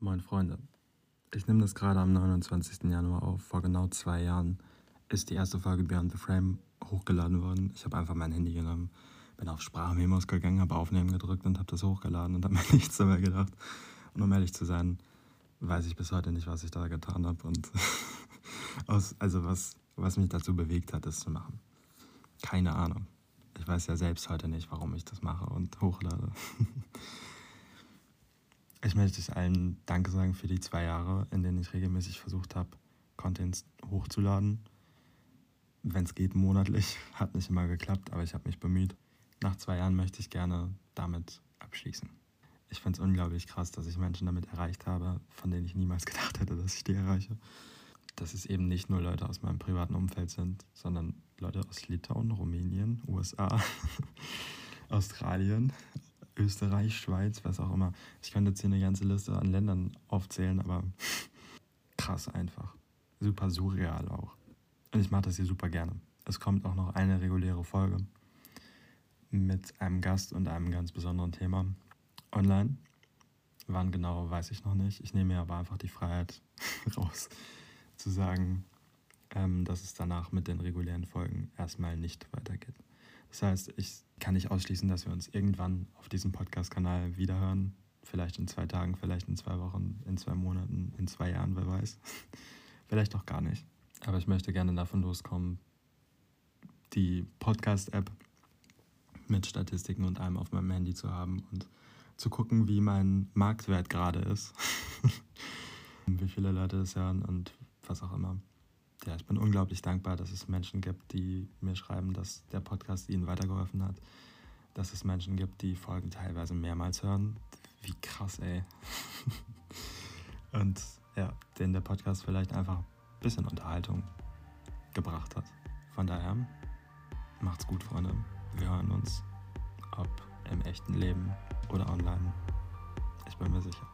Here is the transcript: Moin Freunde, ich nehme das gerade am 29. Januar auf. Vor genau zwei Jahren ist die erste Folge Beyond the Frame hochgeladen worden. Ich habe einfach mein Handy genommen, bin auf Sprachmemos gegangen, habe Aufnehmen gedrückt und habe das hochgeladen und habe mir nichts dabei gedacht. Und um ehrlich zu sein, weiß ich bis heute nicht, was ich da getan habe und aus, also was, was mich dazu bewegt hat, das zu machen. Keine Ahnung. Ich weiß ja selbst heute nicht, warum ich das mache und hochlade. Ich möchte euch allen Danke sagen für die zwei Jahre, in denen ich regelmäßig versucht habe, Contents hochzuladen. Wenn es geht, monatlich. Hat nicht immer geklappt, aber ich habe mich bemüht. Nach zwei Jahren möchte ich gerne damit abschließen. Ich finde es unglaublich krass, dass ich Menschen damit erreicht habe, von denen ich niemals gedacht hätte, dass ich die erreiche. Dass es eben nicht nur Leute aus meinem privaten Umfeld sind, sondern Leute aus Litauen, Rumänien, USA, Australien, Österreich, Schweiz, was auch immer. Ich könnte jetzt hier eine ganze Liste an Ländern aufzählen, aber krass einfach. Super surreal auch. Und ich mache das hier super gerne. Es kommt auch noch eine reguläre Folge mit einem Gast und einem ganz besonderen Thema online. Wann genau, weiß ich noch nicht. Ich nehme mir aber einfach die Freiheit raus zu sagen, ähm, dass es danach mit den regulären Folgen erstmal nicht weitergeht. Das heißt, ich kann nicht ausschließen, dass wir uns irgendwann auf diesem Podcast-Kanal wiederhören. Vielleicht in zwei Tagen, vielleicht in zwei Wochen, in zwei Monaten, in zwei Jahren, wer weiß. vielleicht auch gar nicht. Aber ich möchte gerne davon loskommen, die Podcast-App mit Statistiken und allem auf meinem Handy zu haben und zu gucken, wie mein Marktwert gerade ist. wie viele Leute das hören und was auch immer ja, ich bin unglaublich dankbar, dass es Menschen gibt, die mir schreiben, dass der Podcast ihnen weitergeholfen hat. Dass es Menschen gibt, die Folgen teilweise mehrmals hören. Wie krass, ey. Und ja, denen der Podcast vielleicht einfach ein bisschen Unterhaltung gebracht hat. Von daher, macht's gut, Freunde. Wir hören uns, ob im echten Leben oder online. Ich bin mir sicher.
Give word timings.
Moin 0.00 0.20
Freunde, 0.20 0.58
ich 1.32 1.46
nehme 1.46 1.60
das 1.60 1.74
gerade 1.74 2.00
am 2.00 2.12
29. 2.12 2.90
Januar 2.90 3.22
auf. 3.22 3.42
Vor 3.42 3.62
genau 3.62 3.86
zwei 3.88 4.22
Jahren 4.22 4.58
ist 5.08 5.30
die 5.30 5.34
erste 5.34 5.58
Folge 5.58 5.84
Beyond 5.84 6.12
the 6.12 6.18
Frame 6.18 6.58
hochgeladen 6.90 7.42
worden. 7.42 7.70
Ich 7.74 7.84
habe 7.84 7.96
einfach 7.96 8.14
mein 8.14 8.32
Handy 8.32 8.52
genommen, 8.52 8.90
bin 9.36 9.48
auf 9.48 9.62
Sprachmemos 9.62 10.26
gegangen, 10.26 10.60
habe 10.60 10.74
Aufnehmen 10.74 11.12
gedrückt 11.12 11.46
und 11.46 11.58
habe 11.58 11.70
das 11.70 11.82
hochgeladen 11.84 12.36
und 12.36 12.44
habe 12.44 12.54
mir 12.54 12.64
nichts 12.72 12.96
dabei 12.96 13.18
gedacht. 13.20 13.52
Und 14.14 14.22
um 14.22 14.32
ehrlich 14.32 14.52
zu 14.52 14.64
sein, 14.64 14.98
weiß 15.60 15.86
ich 15.86 15.96
bis 15.96 16.12
heute 16.12 16.32
nicht, 16.32 16.46
was 16.46 16.64
ich 16.64 16.70
da 16.70 16.86
getan 16.88 17.26
habe 17.26 17.46
und 17.46 17.70
aus, 18.86 19.14
also 19.20 19.44
was, 19.44 19.74
was 19.96 20.16
mich 20.16 20.28
dazu 20.28 20.54
bewegt 20.54 20.92
hat, 20.92 21.06
das 21.06 21.20
zu 21.20 21.30
machen. 21.30 21.60
Keine 22.42 22.74
Ahnung. 22.74 23.06
Ich 23.58 23.66
weiß 23.66 23.86
ja 23.86 23.96
selbst 23.96 24.28
heute 24.28 24.48
nicht, 24.48 24.70
warum 24.70 24.94
ich 24.94 25.04
das 25.04 25.22
mache 25.22 25.46
und 25.46 25.80
hochlade. 25.80 26.32
Ich 28.84 28.94
möchte 28.94 29.18
euch 29.18 29.34
allen 29.34 29.78
Danke 29.86 30.10
sagen 30.10 30.34
für 30.34 30.46
die 30.46 30.60
zwei 30.60 30.82
Jahre, 30.82 31.26
in 31.30 31.42
denen 31.42 31.58
ich 31.58 31.72
regelmäßig 31.72 32.20
versucht 32.20 32.54
habe, 32.54 32.68
Contents 33.16 33.64
hochzuladen. 33.90 34.60
Wenn 35.82 36.04
es 36.04 36.14
geht, 36.14 36.34
monatlich. 36.34 36.98
Hat 37.14 37.34
nicht 37.34 37.48
immer 37.48 37.66
geklappt, 37.66 38.12
aber 38.12 38.22
ich 38.22 38.34
habe 38.34 38.46
mich 38.46 38.60
bemüht. 38.60 38.94
Nach 39.42 39.56
zwei 39.56 39.78
Jahren 39.78 39.96
möchte 39.96 40.20
ich 40.20 40.28
gerne 40.28 40.74
damit 40.94 41.40
abschließen. 41.60 42.10
Ich 42.68 42.80
finde 42.80 42.98
es 42.98 43.00
unglaublich 43.00 43.46
krass, 43.46 43.70
dass 43.70 43.86
ich 43.86 43.96
Menschen 43.96 44.26
damit 44.26 44.48
erreicht 44.52 44.86
habe, 44.86 45.18
von 45.30 45.50
denen 45.50 45.64
ich 45.64 45.74
niemals 45.74 46.04
gedacht 46.04 46.38
hätte, 46.38 46.54
dass 46.54 46.74
ich 46.74 46.84
die 46.84 46.92
erreiche. 46.92 47.38
Dass 48.16 48.34
es 48.34 48.44
eben 48.44 48.68
nicht 48.68 48.90
nur 48.90 49.00
Leute 49.00 49.26
aus 49.26 49.40
meinem 49.40 49.58
privaten 49.58 49.94
Umfeld 49.94 50.28
sind, 50.28 50.66
sondern 50.74 51.14
Leute 51.38 51.62
aus 51.70 51.88
Litauen, 51.88 52.32
Rumänien, 52.32 53.02
USA, 53.06 53.48
Australien, 54.90 55.72
Österreich, 56.36 56.96
Schweiz, 56.96 57.44
was 57.44 57.60
auch 57.60 57.72
immer. 57.72 57.92
Ich 58.22 58.32
könnte 58.32 58.50
jetzt 58.50 58.60
hier 58.60 58.70
eine 58.70 58.80
ganze 58.80 59.04
Liste 59.04 59.36
an 59.38 59.52
Ländern 59.52 59.96
aufzählen, 60.08 60.60
aber 60.60 60.82
krass 61.96 62.28
einfach. 62.28 62.74
Super 63.20 63.50
surreal 63.50 64.08
auch. 64.08 64.36
Und 64.92 65.00
ich 65.00 65.10
mache 65.10 65.22
das 65.22 65.36
hier 65.36 65.46
super 65.46 65.68
gerne. 65.68 65.92
Es 66.24 66.40
kommt 66.40 66.64
auch 66.64 66.74
noch 66.74 66.94
eine 66.94 67.20
reguläre 67.20 67.64
Folge 67.64 67.98
mit 69.30 69.80
einem 69.80 70.00
Gast 70.00 70.32
und 70.32 70.48
einem 70.48 70.70
ganz 70.70 70.92
besonderen 70.92 71.32
Thema 71.32 71.66
online. 72.32 72.76
Wann 73.66 73.90
genau, 73.90 74.30
weiß 74.30 74.50
ich 74.50 74.64
noch 74.64 74.74
nicht. 74.74 75.00
Ich 75.00 75.14
nehme 75.14 75.34
mir 75.34 75.40
aber 75.40 75.56
einfach 75.56 75.78
die 75.78 75.88
Freiheit 75.88 76.40
raus 76.96 77.28
zu 77.96 78.10
sagen, 78.10 78.64
ähm, 79.34 79.64
dass 79.64 79.82
es 79.82 79.94
danach 79.94 80.32
mit 80.32 80.48
den 80.48 80.60
regulären 80.60 81.04
Folgen 81.04 81.50
erstmal 81.56 81.96
nicht 81.96 82.26
weitergeht. 82.32 82.74
Das 83.34 83.42
heißt, 83.42 83.74
ich 83.76 84.04
kann 84.20 84.34
nicht 84.34 84.52
ausschließen, 84.52 84.88
dass 84.88 85.06
wir 85.06 85.12
uns 85.12 85.26
irgendwann 85.26 85.88
auf 85.94 86.08
diesem 86.08 86.30
Podcast-Kanal 86.30 87.16
wiederhören. 87.16 87.74
Vielleicht 88.04 88.38
in 88.38 88.46
zwei 88.46 88.64
Tagen, 88.66 88.94
vielleicht 88.94 89.26
in 89.26 89.36
zwei 89.36 89.58
Wochen, 89.58 90.00
in 90.06 90.16
zwei 90.16 90.34
Monaten, 90.36 90.94
in 90.98 91.08
zwei 91.08 91.30
Jahren, 91.30 91.56
wer 91.56 91.66
weiß. 91.66 91.98
vielleicht 92.86 93.16
auch 93.16 93.26
gar 93.26 93.40
nicht. 93.40 93.66
Aber 94.06 94.18
ich 94.18 94.28
möchte 94.28 94.52
gerne 94.52 94.72
davon 94.72 95.02
loskommen, 95.02 95.58
die 96.92 97.26
Podcast-App 97.40 98.08
mit 99.26 99.46
Statistiken 99.46 100.04
und 100.04 100.20
allem 100.20 100.36
auf 100.36 100.52
meinem 100.52 100.70
Handy 100.70 100.94
zu 100.94 101.10
haben 101.10 101.42
und 101.50 101.66
zu 102.16 102.30
gucken, 102.30 102.68
wie 102.68 102.80
mein 102.80 103.30
Marktwert 103.34 103.90
gerade 103.90 104.20
ist. 104.20 104.54
wie 106.06 106.28
viele 106.28 106.52
Leute 106.52 106.76
das 106.78 106.94
hören 106.94 107.22
und 107.22 107.52
was 107.84 108.00
auch 108.00 108.12
immer 108.12 108.36
ja, 109.06 109.14
ich 109.16 109.26
bin 109.26 109.36
unglaublich 109.36 109.82
dankbar, 109.82 110.16
dass 110.16 110.30
es 110.30 110.48
Menschen 110.48 110.80
gibt, 110.80 111.12
die 111.12 111.48
mir 111.60 111.76
schreiben, 111.76 112.12
dass 112.12 112.46
der 112.52 112.60
Podcast 112.60 113.08
ihnen 113.10 113.26
weitergeholfen 113.26 113.82
hat. 113.82 113.96
Dass 114.74 114.92
es 114.92 115.04
Menschen 115.04 115.36
gibt, 115.36 115.62
die 115.62 115.76
Folgen 115.76 116.10
teilweise 116.10 116.54
mehrmals 116.54 117.02
hören. 117.02 117.36
Wie 117.82 117.94
krass, 118.00 118.38
ey. 118.38 118.64
Und 120.52 120.82
ja, 121.16 121.32
denen 121.58 121.72
der 121.72 121.80
Podcast 121.80 122.24
vielleicht 122.24 122.52
einfach 122.54 122.78
ein 122.78 122.86
bisschen 123.20 123.46
Unterhaltung 123.46 124.02
gebracht 124.94 125.36
hat. 125.36 125.44
Von 125.94 126.06
daher, 126.06 126.36
macht's 127.40 127.66
gut, 127.66 127.82
Freunde. 127.82 128.14
Wir 128.56 128.68
hören 128.68 128.90
uns, 128.90 129.22
ob 129.96 130.08
im 130.50 130.60
echten 130.62 130.94
Leben 130.94 131.32
oder 131.68 131.88
online. 131.90 132.32
Ich 133.28 133.36
bin 133.36 133.52
mir 133.52 133.60
sicher. 133.60 133.86